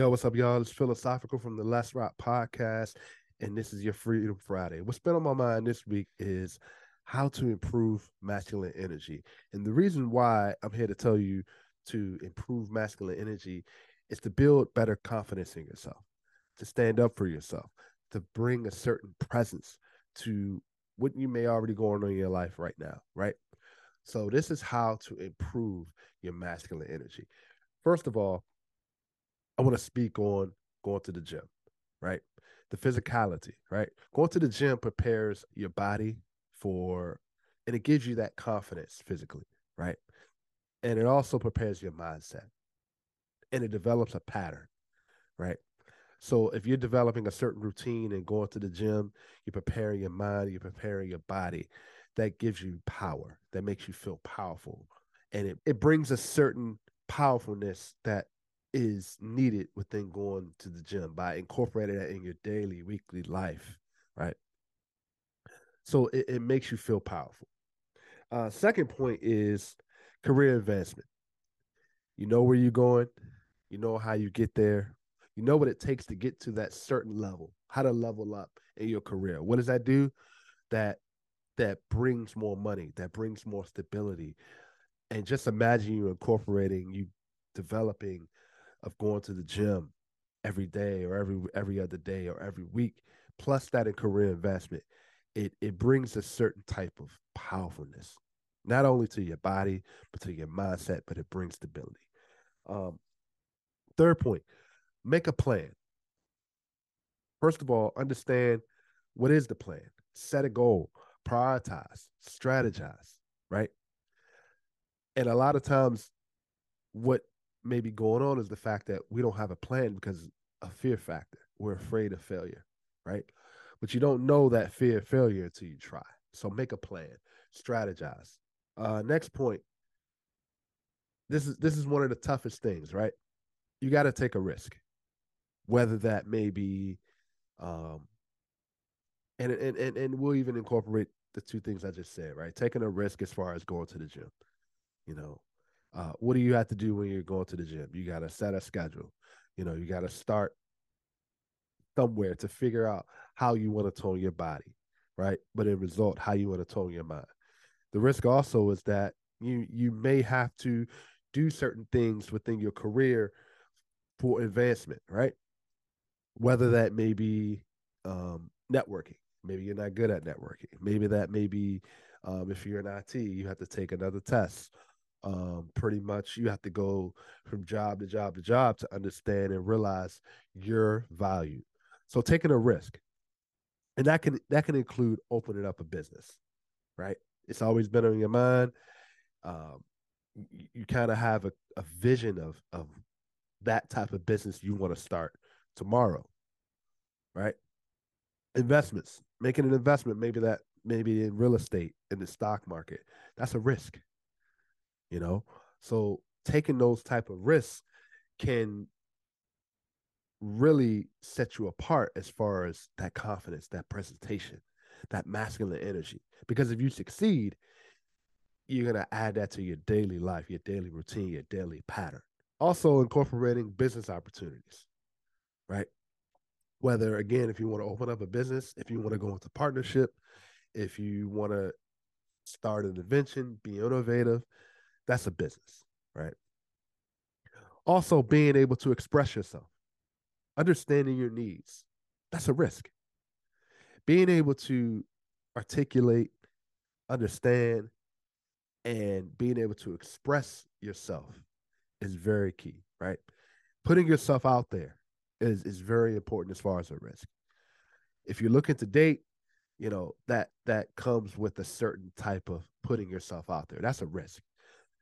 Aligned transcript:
Yo, 0.00 0.08
what's 0.08 0.24
up, 0.24 0.34
y'all? 0.34 0.58
It's 0.58 0.72
Philosophical 0.72 1.38
from 1.38 1.58
the 1.58 1.62
Let's 1.62 1.94
Rock 1.94 2.14
podcast, 2.16 2.94
and 3.42 3.54
this 3.54 3.74
is 3.74 3.84
your 3.84 3.92
Freedom 3.92 4.34
Friday. 4.34 4.80
What's 4.80 4.98
been 4.98 5.14
on 5.14 5.22
my 5.22 5.34
mind 5.34 5.66
this 5.66 5.86
week 5.86 6.08
is 6.18 6.58
how 7.04 7.28
to 7.28 7.48
improve 7.50 8.08
masculine 8.22 8.72
energy. 8.78 9.22
And 9.52 9.62
the 9.62 9.74
reason 9.74 10.10
why 10.10 10.54
I'm 10.62 10.72
here 10.72 10.86
to 10.86 10.94
tell 10.94 11.18
you 11.18 11.42
to 11.88 12.18
improve 12.22 12.70
masculine 12.70 13.20
energy 13.20 13.62
is 14.08 14.20
to 14.20 14.30
build 14.30 14.72
better 14.72 14.96
confidence 15.04 15.56
in 15.56 15.66
yourself, 15.66 16.02
to 16.56 16.64
stand 16.64 16.98
up 16.98 17.14
for 17.14 17.26
yourself, 17.26 17.70
to 18.12 18.22
bring 18.34 18.66
a 18.66 18.72
certain 18.72 19.14
presence 19.18 19.76
to 20.20 20.62
what 20.96 21.14
you 21.14 21.28
may 21.28 21.46
already 21.46 21.74
going 21.74 22.02
on 22.02 22.10
in 22.10 22.16
your 22.16 22.30
life 22.30 22.54
right 22.56 22.72
now, 22.78 23.02
right? 23.14 23.34
So 24.04 24.30
this 24.30 24.50
is 24.50 24.62
how 24.62 24.96
to 25.08 25.18
improve 25.18 25.88
your 26.22 26.32
masculine 26.32 26.88
energy. 26.90 27.26
First 27.84 28.06
of 28.06 28.16
all, 28.16 28.44
I 29.60 29.62
want 29.62 29.76
to 29.76 29.84
speak 29.84 30.18
on 30.18 30.52
going 30.82 31.02
to 31.02 31.12
the 31.12 31.20
gym, 31.20 31.42
right? 32.00 32.20
The 32.70 32.78
physicality, 32.78 33.52
right? 33.70 33.90
Going 34.14 34.30
to 34.30 34.38
the 34.38 34.48
gym 34.48 34.78
prepares 34.78 35.44
your 35.54 35.68
body 35.68 36.16
for, 36.54 37.20
and 37.66 37.76
it 37.76 37.82
gives 37.82 38.06
you 38.06 38.14
that 38.14 38.36
confidence 38.36 39.02
physically, 39.04 39.44
right? 39.76 39.96
And 40.82 40.98
it 40.98 41.04
also 41.04 41.38
prepares 41.38 41.82
your 41.82 41.92
mindset 41.92 42.44
and 43.52 43.62
it 43.62 43.70
develops 43.70 44.14
a 44.14 44.20
pattern, 44.20 44.66
right? 45.36 45.58
So 46.20 46.48
if 46.48 46.64
you're 46.64 46.78
developing 46.78 47.26
a 47.26 47.30
certain 47.30 47.60
routine 47.60 48.12
and 48.12 48.24
going 48.24 48.48
to 48.48 48.58
the 48.58 48.70
gym, 48.70 49.12
you're 49.44 49.52
preparing 49.52 50.00
your 50.00 50.08
mind, 50.08 50.52
you're 50.52 50.60
preparing 50.60 51.10
your 51.10 51.18
body. 51.28 51.68
That 52.16 52.38
gives 52.38 52.62
you 52.62 52.80
power, 52.86 53.38
that 53.52 53.64
makes 53.64 53.86
you 53.86 53.92
feel 53.92 54.22
powerful. 54.24 54.86
And 55.32 55.46
it, 55.48 55.58
it 55.66 55.80
brings 55.80 56.10
a 56.10 56.16
certain 56.16 56.78
powerfulness 57.08 57.94
that 58.04 58.28
is 58.72 59.16
needed 59.20 59.68
within 59.74 60.10
going 60.10 60.52
to 60.58 60.68
the 60.68 60.82
gym 60.82 61.12
by 61.14 61.36
incorporating 61.36 61.98
that 61.98 62.10
in 62.10 62.22
your 62.22 62.34
daily, 62.44 62.82
weekly 62.82 63.22
life, 63.22 63.78
right? 64.16 64.34
So 65.84 66.06
it, 66.08 66.26
it 66.28 66.42
makes 66.42 66.70
you 66.70 66.76
feel 66.76 67.00
powerful. 67.00 67.48
Uh, 68.30 68.48
second 68.50 68.88
point 68.88 69.18
is 69.22 69.76
career 70.22 70.56
advancement. 70.56 71.08
You 72.16 72.26
know 72.26 72.42
where 72.42 72.56
you're 72.56 72.70
going, 72.70 73.08
you 73.70 73.78
know 73.78 73.98
how 73.98 74.12
you 74.12 74.30
get 74.30 74.54
there, 74.54 74.94
you 75.36 75.42
know 75.42 75.56
what 75.56 75.68
it 75.68 75.80
takes 75.80 76.06
to 76.06 76.14
get 76.14 76.38
to 76.40 76.52
that 76.52 76.72
certain 76.72 77.18
level, 77.18 77.52
how 77.68 77.82
to 77.82 77.90
level 77.90 78.34
up 78.34 78.50
in 78.76 78.88
your 78.88 79.00
career. 79.00 79.42
What 79.42 79.56
does 79.56 79.66
that 79.66 79.84
do? 79.84 80.12
That 80.70 80.98
that 81.56 81.78
brings 81.90 82.36
more 82.36 82.56
money, 82.56 82.92
that 82.96 83.12
brings 83.12 83.44
more 83.46 83.64
stability. 83.64 84.36
And 85.10 85.26
just 85.26 85.46
imagine 85.46 85.96
you 85.96 86.08
incorporating, 86.08 86.92
you 86.92 87.08
developing 87.54 88.28
of 88.82 88.96
going 88.98 89.20
to 89.22 89.32
the 89.32 89.42
gym 89.42 89.92
every 90.44 90.66
day 90.66 91.04
or 91.04 91.16
every 91.16 91.38
every 91.54 91.80
other 91.80 91.96
day 91.98 92.28
or 92.28 92.42
every 92.42 92.64
week, 92.64 92.94
plus 93.38 93.66
that 93.70 93.86
in 93.86 93.92
career 93.92 94.30
investment, 94.30 94.82
it 95.34 95.52
it 95.60 95.78
brings 95.78 96.16
a 96.16 96.22
certain 96.22 96.62
type 96.66 96.94
of 97.00 97.10
powerfulness, 97.34 98.16
not 98.64 98.84
only 98.84 99.06
to 99.08 99.22
your 99.22 99.36
body 99.38 99.82
but 100.12 100.20
to 100.22 100.32
your 100.32 100.46
mindset, 100.46 101.00
but 101.06 101.18
it 101.18 101.28
brings 101.30 101.54
stability. 101.54 102.00
Um, 102.68 102.98
third 103.96 104.18
point, 104.18 104.42
make 105.04 105.26
a 105.26 105.32
plan. 105.32 105.70
First 107.40 107.62
of 107.62 107.70
all, 107.70 107.92
understand 107.96 108.60
what 109.14 109.30
is 109.30 109.46
the 109.46 109.54
plan. 109.54 109.80
Set 110.12 110.44
a 110.44 110.50
goal, 110.50 110.90
prioritize, 111.26 112.08
strategize, 112.28 113.16
right? 113.50 113.70
And 115.16 115.26
a 115.26 115.34
lot 115.34 115.56
of 115.56 115.62
times, 115.62 116.10
what 116.92 117.22
may 117.64 117.80
be 117.80 117.90
going 117.90 118.22
on 118.22 118.38
is 118.38 118.48
the 118.48 118.56
fact 118.56 118.86
that 118.86 119.00
we 119.10 119.22
don't 119.22 119.36
have 119.36 119.50
a 119.50 119.56
plan 119.56 119.94
because 119.94 120.30
a 120.62 120.68
fear 120.68 120.96
factor. 120.96 121.38
We're 121.58 121.72
afraid 121.72 122.12
of 122.12 122.20
failure, 122.22 122.64
right? 123.04 123.24
But 123.80 123.94
you 123.94 124.00
don't 124.00 124.26
know 124.26 124.48
that 124.48 124.72
fear 124.72 124.98
of 124.98 125.08
failure 125.08 125.44
until 125.44 125.68
you 125.68 125.76
try. 125.76 126.02
So 126.32 126.48
make 126.48 126.72
a 126.72 126.76
plan, 126.76 127.08
strategize. 127.54 128.38
Uh, 128.76 129.02
next 129.04 129.32
point. 129.32 129.60
This 131.28 131.46
is 131.46 131.56
this 131.58 131.76
is 131.76 131.86
one 131.86 132.02
of 132.02 132.08
the 132.08 132.16
toughest 132.16 132.62
things, 132.62 132.92
right? 132.92 133.12
You 133.80 133.90
got 133.90 134.02
to 134.02 134.12
take 134.12 134.34
a 134.34 134.40
risk, 134.40 134.76
whether 135.66 135.96
that 135.98 136.26
may 136.26 136.50
be, 136.50 136.98
um, 137.60 138.00
and 139.38 139.52
and 139.52 139.76
and 139.76 139.96
and 139.96 140.14
we'll 140.18 140.34
even 140.34 140.56
incorporate 140.56 141.06
the 141.34 141.40
two 141.40 141.60
things 141.60 141.84
I 141.84 141.92
just 141.92 142.14
said, 142.14 142.36
right? 142.36 142.54
Taking 142.54 142.82
a 142.82 142.88
risk 142.88 143.22
as 143.22 143.32
far 143.32 143.54
as 143.54 143.62
going 143.62 143.86
to 143.88 143.98
the 143.98 144.06
gym, 144.06 144.30
you 145.06 145.14
know, 145.14 145.40
uh, 145.94 146.12
what 146.20 146.34
do 146.34 146.40
you 146.40 146.54
have 146.54 146.68
to 146.68 146.74
do 146.74 146.94
when 146.94 147.10
you're 147.10 147.22
going 147.22 147.46
to 147.46 147.56
the 147.56 147.64
gym? 147.64 147.88
You 147.92 148.04
got 148.04 148.20
to 148.20 148.30
set 148.30 148.54
a 148.54 148.60
schedule. 148.60 149.12
You 149.56 149.64
know, 149.64 149.74
you 149.74 149.86
got 149.86 150.00
to 150.00 150.08
start 150.08 150.54
somewhere 151.96 152.34
to 152.36 152.48
figure 152.48 152.86
out 152.86 153.06
how 153.34 153.54
you 153.54 153.70
want 153.70 153.92
to 153.92 154.02
tone 154.02 154.20
your 154.20 154.30
body, 154.30 154.76
right? 155.16 155.38
But 155.54 155.66
in 155.66 155.78
result, 155.78 156.18
how 156.18 156.32
you 156.32 156.48
want 156.48 156.66
to 156.66 156.74
tone 156.74 156.92
your 156.92 157.04
mind. 157.04 157.26
The 157.92 157.98
risk 157.98 158.24
also 158.24 158.70
is 158.70 158.82
that 158.82 159.14
you 159.40 159.66
you 159.70 159.90
may 159.90 160.22
have 160.22 160.54
to 160.58 160.86
do 161.32 161.50
certain 161.50 161.86
things 161.92 162.30
within 162.30 162.60
your 162.60 162.72
career 162.72 163.32
for 164.18 164.42
advancement, 164.42 165.02
right? 165.08 165.32
Whether 166.34 166.70
that 166.70 166.92
may 166.92 167.12
be 167.14 167.62
um, 168.04 168.50
networking, 168.72 169.16
maybe 169.44 169.64
you're 169.64 169.74
not 169.74 169.94
good 169.94 170.10
at 170.10 170.24
networking. 170.24 170.66
Maybe 170.80 171.06
that 171.08 171.30
may 171.30 171.46
be 171.46 171.80
um, 172.24 172.50
if 172.50 172.66
you're 172.66 172.80
in 172.80 172.86
IT, 172.86 173.14
you 173.14 173.48
have 173.48 173.58
to 173.58 173.66
take 173.66 173.92
another 173.92 174.20
test 174.20 174.70
um, 175.24 175.68
pretty 175.74 176.00
much 176.00 176.36
you 176.36 176.48
have 176.48 176.62
to 176.62 176.70
go 176.70 177.14
from 177.44 177.64
job 177.64 178.00
to 178.00 178.06
job 178.06 178.34
to 178.34 178.42
job 178.42 178.78
to 178.78 178.94
understand 178.94 179.52
and 179.52 179.66
realize 179.66 180.20
your 180.54 181.06
value. 181.10 181.62
So 182.06 182.20
taking 182.20 182.50
a 182.50 182.56
risk, 182.56 182.98
and 183.96 184.06
that 184.06 184.22
can 184.22 184.38
that 184.48 184.64
can 184.64 184.74
include 184.74 185.20
opening 185.30 185.66
up 185.66 185.80
a 185.80 185.84
business, 185.84 186.38
right? 186.96 187.16
It's 187.48 187.62
always 187.62 187.88
been 187.88 188.06
on 188.06 188.18
your 188.18 188.28
mind. 188.28 188.72
Um, 189.44 189.82
you, 190.50 190.66
you 190.72 190.86
kind 190.86 191.10
of 191.10 191.18
have 191.18 191.44
a, 191.44 191.52
a 191.76 191.82
vision 191.98 192.38
of 192.38 192.60
of 192.72 192.88
that 193.62 193.90
type 193.90 194.12
of 194.12 194.24
business 194.24 194.62
you 194.62 194.74
want 194.74 194.94
to 194.94 195.00
start 195.00 195.34
tomorrow, 195.76 196.24
right? 197.34 197.54
Investments, 198.56 199.22
making 199.40 199.66
an 199.66 199.74
investment, 199.74 200.18
maybe 200.18 200.40
that 200.40 200.60
maybe 200.84 201.24
in 201.24 201.36
real 201.36 201.54
estate 201.54 201.94
in 202.10 202.18
the 202.18 202.26
stock 202.26 202.66
market, 202.66 203.00
that's 203.36 203.54
a 203.54 203.58
risk 203.58 203.98
you 205.10 205.20
know? 205.20 205.44
So 205.80 206.20
taking 206.44 206.78
those 206.78 207.02
type 207.02 207.30
of 207.30 207.38
risks 207.40 207.82
can 208.38 208.86
really 210.40 211.08
set 211.20 211.58
you 211.58 211.66
apart 211.66 212.12
as 212.16 212.28
far 212.28 212.64
as 212.64 212.88
that 212.96 213.12
confidence 213.12 213.68
that 213.68 213.88
presentation 213.90 214.58
that 215.10 215.26
masculine 215.26 215.80
energy. 215.80 216.22
Because 216.48 216.70
if 216.70 216.80
you 216.80 216.88
succeed 216.88 217.56
you're 218.66 218.90
going 218.90 219.04
to 219.04 219.14
add 219.14 219.34
that 219.34 219.50
to 219.50 219.62
your 219.62 219.76
daily 219.86 220.18
life 220.18 220.48
your 220.48 220.60
daily 220.64 220.90
routine 220.90 221.28
your 221.28 221.42
daily 221.50 221.82
pattern. 221.88 222.22
Also 222.58 223.00
incorporating 223.00 223.70
business 223.70 224.08
opportunities 224.08 224.86
right? 225.68 225.86
Whether 226.80 227.18
again 227.18 227.50
if 227.50 227.60
you 227.60 227.68
want 227.68 227.82
to 227.82 227.88
open 227.88 228.08
up 228.08 228.22
a 228.22 228.26
business 228.26 228.72
if 228.78 228.90
you 228.90 229.00
want 229.00 229.12
to 229.12 229.18
go 229.18 229.28
into 229.28 229.50
partnership 229.50 230.10
if 230.74 230.98
you 230.98 231.28
want 231.28 231.52
to 231.52 231.70
start 232.44 232.86
an 232.86 232.96
invention 232.96 233.58
be 233.62 233.78
innovative 233.78 234.42
that's 235.06 235.26
a 235.26 235.30
business, 235.30 235.84
right? 236.14 236.34
Also, 237.86 238.22
being 238.22 238.56
able 238.56 238.76
to 238.76 238.92
express 238.92 239.34
yourself, 239.34 239.66
understanding 240.56 241.16
your 241.16 241.30
needs, 241.30 241.84
that's 242.30 242.48
a 242.48 242.52
risk. 242.52 242.88
Being 244.06 244.28
able 244.28 244.54
to 244.54 245.04
articulate, 245.56 246.30
understand, 247.08 247.88
and 248.84 249.36
being 249.36 249.58
able 249.58 249.74
to 249.74 249.94
express 249.94 250.66
yourself 250.80 251.42
is 252.00 252.14
very 252.14 252.52
key, 252.52 252.84
right? 253.00 253.18
Putting 253.84 254.06
yourself 254.06 254.46
out 254.46 254.70
there 254.70 254.96
is, 255.40 255.64
is 255.64 255.80
very 255.80 256.16
important 256.16 256.56
as 256.56 256.60
far 256.60 256.78
as 256.78 256.90
a 256.90 256.96
risk. 257.00 257.26
If 258.26 258.40
you're 258.40 258.50
looking 258.50 258.76
to 258.76 258.86
date, 258.86 259.22
you 259.78 259.90
know, 259.90 260.14
that 260.28 260.50
that 260.66 260.94
comes 260.94 261.36
with 261.38 261.58
a 261.58 261.64
certain 261.64 262.12
type 262.16 262.50
of 262.50 262.66
putting 262.82 263.08
yourself 263.08 263.48
out 263.48 263.68
there. 263.68 263.80
That's 263.80 264.02
a 264.02 264.06
risk 264.06 264.42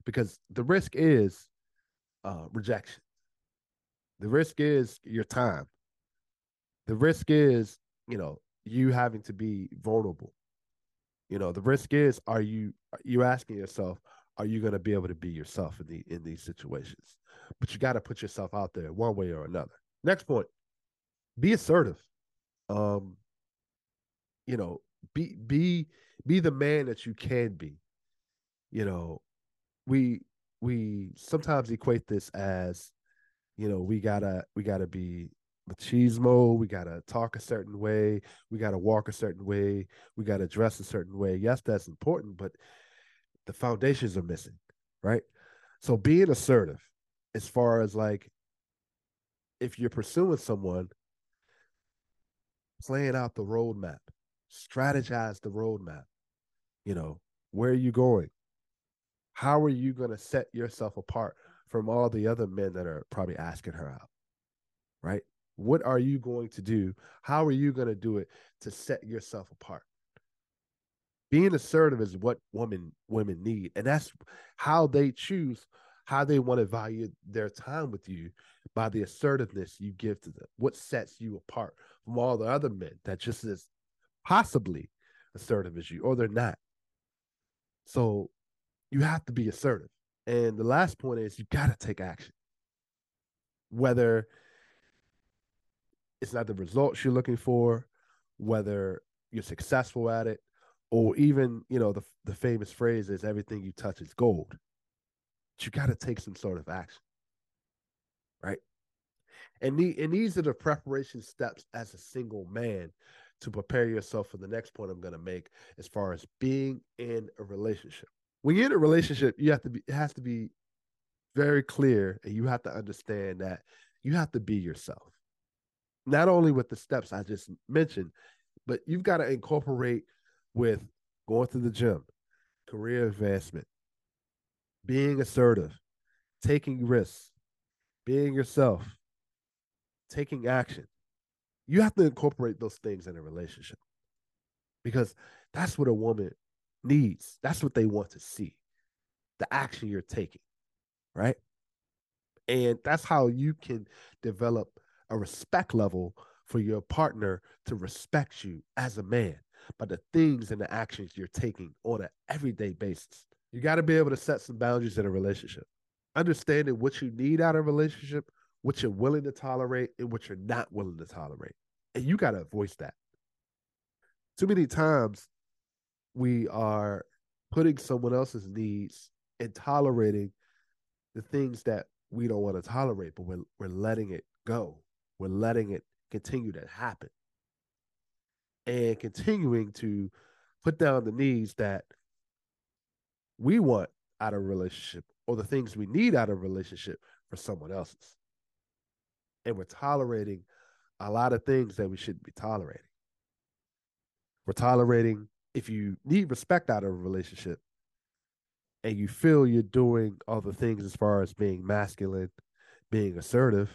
because 0.09 0.41
the 0.49 0.63
risk 0.63 0.97
is 0.97 1.49
uh, 2.25 2.47
rejection. 2.55 3.03
The 4.21 4.29
risk 4.29 4.59
is 4.59 4.99
your 5.05 5.25
time. 5.25 5.67
The 6.87 6.95
risk 6.95 7.29
is, 7.29 7.79
you 8.09 8.17
know, 8.17 8.39
you 8.65 8.91
having 8.91 9.21
to 9.25 9.35
be 9.35 9.69
vulnerable. 9.83 10.33
You 11.29 11.39
know, 11.39 11.53
the 11.53 11.61
risk 11.61 11.93
is, 11.93 12.23
are 12.27 12.41
you 12.41 12.73
you 13.05 13.23
asking 13.23 13.59
yourself, 13.59 14.01
are 14.39 14.47
you 14.47 14.61
going 14.61 14.73
to 14.73 14.79
be 14.79 14.95
able 14.95 15.09
to 15.09 15.15
be 15.15 15.29
yourself 15.29 15.79
in 15.79 15.87
the 15.87 16.03
in 16.07 16.25
these 16.25 16.43
situations? 16.43 17.19
But 17.61 17.75
you 17.75 17.79
got 17.79 17.93
to 17.93 18.01
put 18.01 18.23
yourself 18.23 18.55
out 18.55 18.73
there 18.73 18.91
one 18.95 19.15
way 19.15 19.31
or 19.31 19.45
another. 19.45 19.75
Next 20.05 20.25
point, 20.25 20.47
be 21.39 21.53
assertive. 21.53 22.03
Um, 22.71 23.19
you 24.47 24.57
know, 24.57 24.81
be 25.15 25.37
be 25.47 25.87
be 26.27 26.41
the 26.41 26.51
man 26.51 26.87
that 26.87 27.05
you 27.05 27.13
can 27.13 27.53
be. 27.53 27.77
You 28.71 28.87
know, 28.87 29.21
we 29.88 30.20
we 30.61 31.11
sometimes 31.17 31.70
equate 31.70 32.06
this 32.06 32.29
as 32.31 32.93
you 33.56 33.69
know, 33.69 33.81
we 33.81 34.00
gotta 34.00 34.44
we 34.55 34.62
gotta 34.62 34.87
be 34.87 35.29
machismo, 35.69 36.56
we 36.56 36.67
gotta 36.67 37.02
talk 37.08 37.35
a 37.35 37.40
certain 37.40 37.79
way, 37.79 38.20
we 38.50 38.58
gotta 38.58 38.79
walk 38.79 39.08
a 39.08 39.12
certain 39.12 39.44
way, 39.44 39.87
we 40.17 40.25
gotta 40.25 40.46
dress 40.46 40.79
a 40.79 40.85
certain 40.85 41.19
way. 41.19 41.37
Yes, 41.37 41.61
that's 41.64 41.88
important, 41.88 42.37
but 42.37 42.52
the 43.46 43.52
foundations 43.52 44.17
are 44.17 44.23
missing, 44.23 44.58
right? 45.02 45.23
So 45.81 45.96
being 45.96 46.31
assertive, 46.31 46.81
as 47.35 47.49
far 47.49 47.81
as 47.81 47.94
like 47.94 48.31
if 49.61 49.79
you're 49.79 49.90
pursuing 49.90 50.38
someone, 50.38 50.88
playing 52.85 53.17
out 53.17 53.35
the 53.35 53.44
roadmap, 53.44 53.99
strategize 54.52 55.40
the 55.40 55.50
roadmap. 55.50 56.05
You 56.85 56.94
know, 56.94 57.20
where 57.50 57.70
are 57.70 57.75
you 57.75 57.90
going? 57.90 58.31
How 59.38 59.62
are 59.62 59.69
you 59.69 59.93
going 59.93 60.11
to 60.11 60.19
set 60.19 60.46
yourself 60.52 60.96
apart 60.96 61.37
from 61.69 61.88
all 61.88 62.11
the 62.11 62.26
other 62.26 62.49
men 62.49 62.73
that 62.73 62.88
are 62.88 63.06
probably 63.08 63.37
asking 63.37 63.75
her 63.75 63.88
out? 63.88 64.08
Right? 65.00 65.23
What 65.55 65.81
are 65.87 66.00
you 66.00 66.19
going 66.19 66.49
to 66.49 66.61
do? 66.61 66.93
How 67.23 67.44
are 67.44 67.52
you 67.52 67.73
going 67.73 67.87
to 67.87 67.94
do 67.94 68.19
it 68.19 68.26
to 68.62 68.73
set 68.73 69.05
yourself 69.05 69.49
apart? 69.52 69.85
Being 71.31 71.55
assertive 71.55 72.00
is 72.00 72.17
what 72.17 72.40
women 72.52 72.90
women 73.06 73.40
need, 73.44 73.70
and 73.76 73.87
that's 73.87 74.12
how 74.56 74.88
they 74.88 75.12
choose 75.12 75.69
how 76.05 76.25
they 76.25 76.40
want 76.40 76.58
to 76.58 76.64
value 76.64 77.08
their 77.25 77.49
time 77.49 77.93
with 77.93 78.08
you 78.08 78.31
by 78.75 78.88
the 78.88 79.02
assertiveness 79.02 79.76
you 79.79 79.93
give 79.93 80.20
to 80.23 80.31
them. 80.31 80.46
What 80.56 80.75
sets 80.76 81.20
you 81.20 81.37
apart 81.37 81.75
from 82.05 82.19
all 82.19 82.38
the 82.38 82.46
other 82.46 82.70
men 82.70 82.99
that 83.05 83.20
just 83.20 83.44
is 83.44 83.69
possibly 84.26 84.90
assertive 85.37 85.79
as 85.79 85.93
you, 85.93 86.02
or 86.02 86.17
they're 86.17 86.26
not. 86.26 86.58
So 87.87 88.31
you 88.90 89.00
have 89.00 89.25
to 89.26 89.32
be 89.32 89.49
assertive. 89.49 89.88
And 90.26 90.58
the 90.58 90.64
last 90.64 90.99
point 90.99 91.20
is 91.20 91.38
you 91.38 91.46
got 91.50 91.67
to 91.67 91.87
take 91.87 92.00
action. 92.00 92.32
Whether 93.70 94.29
it's 96.20 96.32
not 96.32 96.46
the 96.46 96.55
results 96.55 97.05
you're 97.05 97.12
looking 97.12 97.37
for, 97.37 97.87
whether 98.38 99.02
you're 99.31 99.43
successful 99.43 100.11
at 100.11 100.26
it, 100.26 100.40
or 100.90 101.17
even, 101.17 101.62
you 101.69 101.79
know, 101.79 101.93
the, 101.93 102.02
the 102.25 102.35
famous 102.35 102.73
phrase 102.73 103.11
is 103.11 103.25
everything 103.25 103.62
you 103.62 103.73
touch 103.73 104.00
is 104.00 104.14
gold. 104.14 104.56
But 105.56 105.67
you 105.67 105.70
got 105.70 105.87
to 105.87 105.94
take 105.94 106.20
some 106.20 106.37
sort 106.37 106.58
of 106.58 106.69
action. 106.69 107.00
Right. 108.43 108.58
And, 109.61 109.79
the, 109.79 109.96
and 110.02 110.12
these 110.12 110.38
are 110.38 110.43
the 110.43 110.55
preparation 110.55 111.20
steps 111.20 111.67
as 111.75 111.93
a 111.93 111.99
single 111.99 112.46
man 112.50 112.90
to 113.40 113.50
prepare 113.50 113.88
yourself 113.88 114.29
for 114.29 114.37
the 114.37 114.49
next 114.49 114.75
point 114.75 114.90
I'm 114.90 115.00
going 115.00 115.12
to 115.12 115.19
make 115.19 115.50
as 115.79 115.87
far 115.87 116.12
as 116.12 116.25
being 116.40 116.81
in 116.99 117.29
a 117.38 117.44
relationship. 117.44 118.08
When 118.43 118.56
you're 118.56 118.67
in 118.67 118.73
a 118.73 118.79
relationship, 118.79 119.37
you 119.38 119.50
have 119.50 119.62
to 119.62 119.70
be, 119.70 119.82
it 119.87 119.94
has 119.94 120.12
to 120.14 120.20
be 120.20 120.50
very 121.35 121.62
clear 121.62 122.20
and 122.25 122.35
you 122.35 122.46
have 122.46 122.62
to 122.62 122.75
understand 122.75 123.40
that 123.40 123.61
you 124.02 124.14
have 124.14 124.32
to 124.32 124.40
be 124.40 124.56
yourself. 124.56 125.12
Not 126.06 126.29
only 126.29 126.52
with 126.52 126.69
the 126.69 126.76
steps 126.76 127.12
I 127.12 127.23
just 127.23 127.50
mentioned, 127.69 128.11
but 128.67 128.81
you've 128.87 129.02
got 129.02 129.19
to 129.19 129.31
incorporate 129.31 130.05
with 130.55 130.81
going 131.29 131.49
to 131.49 131.58
the 131.58 131.70
gym, 131.70 132.05
career 132.69 133.06
advancement, 133.06 133.67
being 134.87 135.20
assertive, 135.20 135.79
taking 136.43 136.87
risks, 136.87 137.31
being 138.06 138.35
yourself, 138.35 138.85
taking 140.11 140.46
action. 140.46 140.87
You 141.67 141.82
have 141.82 141.94
to 141.96 142.05
incorporate 142.05 142.58
those 142.58 142.76
things 142.76 143.06
in 143.06 143.17
a 143.17 143.23
relationship 143.23 143.79
because 144.82 145.14
that's 145.52 145.76
what 145.76 145.88
a 145.88 145.93
woman 145.93 146.31
needs. 146.85 147.39
That's 147.43 147.63
what 147.63 147.75
they 147.75 147.87
want 147.87 148.11
to 148.11 148.21
see 148.21 148.55
the 149.39 149.53
action 149.53 149.89
you're 149.89 150.03
taking, 150.03 150.41
right? 151.15 151.37
And 152.49 152.79
that's 152.85 153.05
how 153.05 153.29
you 153.29 153.55
can 153.55 153.87
develop 154.23 154.69
a 155.11 155.17
respect 155.17 155.75
level 155.75 156.15
for 156.45 156.59
your 156.59 156.81
partner 156.81 157.41
to 157.67 157.77
respect 157.77 158.43
you 158.43 158.63
as 158.77 158.99
a 158.99 159.03
man 159.03 159.37
by 159.79 159.85
the 159.85 160.01
things 160.13 160.51
and 160.51 160.61
the 160.61 160.73
actions 160.73 161.13
you're 161.15 161.29
taking 161.29 161.73
on 161.85 162.03
an 162.03 162.09
everyday 162.29 162.73
basis. 162.73 163.25
You 163.53 163.61
got 163.61 163.77
to 163.77 163.83
be 163.83 163.97
able 163.97 164.11
to 164.11 164.17
set 164.17 164.41
some 164.41 164.57
boundaries 164.57 164.99
in 164.99 165.07
a 165.07 165.11
relationship. 165.11 165.67
Understanding 166.17 166.79
what 166.79 167.01
you 167.01 167.11
need 167.13 167.41
out 167.41 167.55
of 167.55 167.61
a 167.61 167.63
relationship 167.63 168.31
what 168.63 168.83
you're 168.83 168.91
willing 168.91 169.25
to 169.25 169.33
tolerate 169.33 169.91
and 169.99 170.11
what 170.11 170.29
you're 170.29 170.39
not 170.39 170.73
willing 170.73 170.99
to 170.99 171.07
tolerate. 171.07 171.55
And 171.95 172.05
you 172.05 172.17
got 172.17 172.33
to 172.33 172.45
voice 172.45 172.75
that. 172.77 172.95
Too 174.37 174.47
many 174.47 174.67
times 174.67 175.29
we 176.19 176.49
are 176.49 177.05
putting 177.50 177.79
someone 177.79 178.15
else's 178.15 178.49
needs 178.49 179.11
and 179.41 179.55
tolerating 179.55 180.32
the 181.15 181.23
things 181.23 181.62
that 181.65 181.87
we 182.11 182.29
don't 182.29 182.43
want 182.43 182.56
to 182.56 182.62
tolerate, 182.62 183.15
but 183.15 183.23
we're, 183.23 183.43
we're 183.59 183.69
letting 183.69 184.11
it 184.11 184.25
go. 184.47 184.79
We're 185.19 185.29
letting 185.29 185.70
it 185.70 185.82
continue 186.11 186.53
to 186.53 186.67
happen 186.70 187.11
and 188.67 188.99
continuing 188.99 189.73
to 189.73 190.11
put 190.65 190.79
down 190.79 191.05
the 191.05 191.12
needs 191.12 191.55
that 191.55 191.85
we 193.38 193.59
want 193.59 193.91
out 194.21 194.35
of 194.35 194.41
a 194.41 194.44
relationship 194.44 195.05
or 195.26 195.37
the 195.37 195.44
things 195.44 195.76
we 195.76 195.87
need 195.87 196.14
out 196.14 196.29
of 196.29 196.38
a 196.38 196.41
relationship 196.41 196.99
for 197.31 197.37
someone 197.37 197.73
else's 197.73 198.17
and 199.49 199.56
we're 199.56 199.64
tolerating 199.64 200.44
a 201.00 201.11
lot 201.11 201.32
of 201.32 201.44
things 201.44 201.76
that 201.76 201.88
we 201.88 201.97
shouldn't 201.97 202.25
be 202.25 202.32
tolerating. 202.32 202.82
We're 204.47 204.53
tolerating 204.53 205.29
if 205.59 205.69
you 205.69 205.97
need 206.05 206.31
respect 206.31 206.71
out 206.71 206.85
of 206.85 206.91
a 206.91 206.93
relationship 206.93 207.59
and 208.85 208.97
you 208.97 209.09
feel 209.09 209.45
you're 209.45 209.63
doing 209.63 210.17
all 210.29 210.41
the 210.41 210.53
things 210.53 210.85
as 210.85 210.95
far 210.95 211.21
as 211.21 211.35
being 211.35 211.67
masculine, 211.67 212.31
being 212.93 213.19
assertive, 213.19 213.69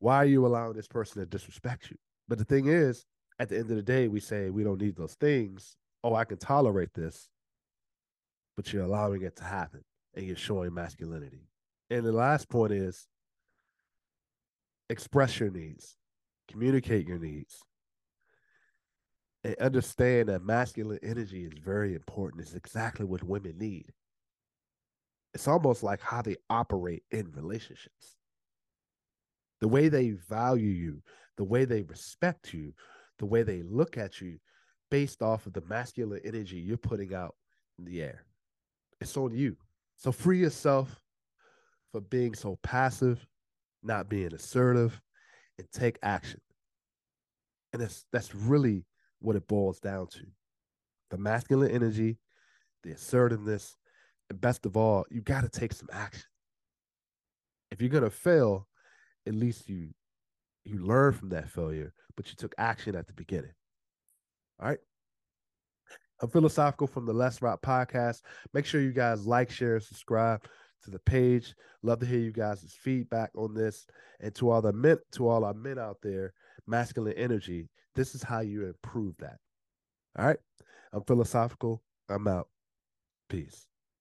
why 0.00 0.16
are 0.16 0.24
you 0.26 0.44
allowing 0.44 0.74
this 0.74 0.88
person 0.88 1.22
to 1.22 1.26
disrespect 1.26 1.90
you? 1.90 1.96
But 2.26 2.38
the 2.38 2.44
thing 2.44 2.66
is, 2.66 3.06
at 3.38 3.48
the 3.48 3.56
end 3.56 3.70
of 3.70 3.76
the 3.76 3.84
day, 3.84 4.08
we 4.08 4.18
say 4.18 4.50
we 4.50 4.64
don't 4.64 4.80
need 4.80 4.96
those 4.96 5.14
things. 5.14 5.76
Oh, 6.02 6.16
I 6.16 6.24
can 6.24 6.38
tolerate 6.38 6.92
this, 6.92 7.28
but 8.56 8.72
you're 8.72 8.84
allowing 8.84 9.22
it 9.22 9.36
to 9.36 9.44
happen 9.44 9.84
and 10.14 10.26
you're 10.26 10.36
showing 10.36 10.74
masculinity. 10.74 11.46
And 11.88 12.04
the 12.04 12.10
last 12.10 12.48
point 12.48 12.72
is 12.72 13.06
express 14.90 15.38
your 15.38 15.50
needs, 15.50 15.96
communicate 16.50 17.06
your 17.06 17.18
needs, 17.20 17.62
and 19.48 19.56
understand 19.60 20.28
that 20.28 20.44
masculine 20.44 20.98
energy 21.02 21.44
is 21.44 21.54
very 21.64 21.94
important. 21.94 22.42
It's 22.42 22.52
exactly 22.52 23.06
what 23.06 23.22
women 23.22 23.56
need. 23.56 23.90
It's 25.32 25.48
almost 25.48 25.82
like 25.82 26.02
how 26.02 26.20
they 26.20 26.36
operate 26.50 27.02
in 27.10 27.32
relationships. 27.32 28.18
The 29.62 29.68
way 29.68 29.88
they 29.88 30.10
value 30.10 30.68
you, 30.68 31.02
the 31.38 31.44
way 31.44 31.64
they 31.64 31.82
respect 31.82 32.52
you, 32.52 32.74
the 33.18 33.24
way 33.26 33.42
they 33.42 33.62
look 33.62 33.96
at 33.96 34.20
you 34.20 34.38
based 34.90 35.22
off 35.22 35.46
of 35.46 35.54
the 35.54 35.62
masculine 35.62 36.20
energy 36.24 36.58
you're 36.58 36.76
putting 36.76 37.14
out 37.14 37.34
in 37.78 37.86
the 37.86 38.02
air. 38.02 38.26
It's 39.00 39.16
on 39.16 39.34
you. 39.34 39.56
So 39.96 40.12
free 40.12 40.40
yourself 40.40 41.00
for 41.90 42.02
being 42.02 42.34
so 42.34 42.58
passive 42.62 43.26
not 43.82 44.08
being 44.08 44.34
assertive, 44.34 45.00
and 45.58 45.66
take 45.72 45.98
action. 46.02 46.40
And 47.72 47.82
that's 47.82 48.04
that's 48.12 48.34
really 48.34 48.84
what 49.20 49.36
it 49.36 49.48
boils 49.48 49.80
down 49.80 50.06
to. 50.08 50.26
The 51.10 51.18
masculine 51.18 51.70
energy, 51.70 52.18
the 52.82 52.92
assertiveness, 52.92 53.76
and 54.30 54.40
best 54.40 54.66
of 54.66 54.76
all, 54.76 55.04
you 55.10 55.20
got 55.20 55.42
to 55.42 55.48
take 55.48 55.72
some 55.72 55.88
action. 55.92 56.24
If 57.70 57.80
you're 57.80 57.90
gonna 57.90 58.10
fail, 58.10 58.66
at 59.26 59.34
least 59.34 59.68
you 59.68 59.90
you 60.64 60.78
learn 60.78 61.12
from 61.12 61.30
that 61.30 61.48
failure, 61.48 61.92
but 62.16 62.28
you 62.28 62.34
took 62.36 62.54
action 62.58 62.94
at 62.94 63.06
the 63.06 63.12
beginning. 63.14 63.52
All 64.60 64.68
right. 64.68 64.78
I'm 66.20 66.28
philosophical 66.28 66.86
from 66.86 67.06
the 67.06 67.12
Let's 67.12 67.40
Rock 67.40 67.62
podcast. 67.62 68.22
Make 68.52 68.66
sure 68.66 68.80
you 68.80 68.92
guys 68.92 69.26
like, 69.26 69.50
share, 69.50 69.78
subscribe 69.78 70.42
to 70.84 70.90
the 70.90 70.98
page. 70.98 71.54
Love 71.82 72.00
to 72.00 72.06
hear 72.06 72.18
you 72.18 72.32
guys' 72.32 72.74
feedback 72.82 73.30
on 73.36 73.54
this. 73.54 73.86
And 74.20 74.34
to 74.34 74.50
all 74.50 74.60
the 74.60 74.72
men, 74.72 74.98
to 75.12 75.28
all 75.28 75.44
our 75.44 75.54
men 75.54 75.78
out 75.78 75.98
there, 76.02 76.32
masculine 76.66 77.14
energy, 77.14 77.68
this 77.98 78.14
is 78.14 78.22
how 78.22 78.40
you 78.40 78.66
improve 78.66 79.16
that. 79.18 79.38
All 80.18 80.26
right. 80.26 80.38
I'm 80.92 81.04
philosophical. 81.04 81.82
I'm 82.08 82.28
out. 82.28 82.48
Peace. 83.30 83.67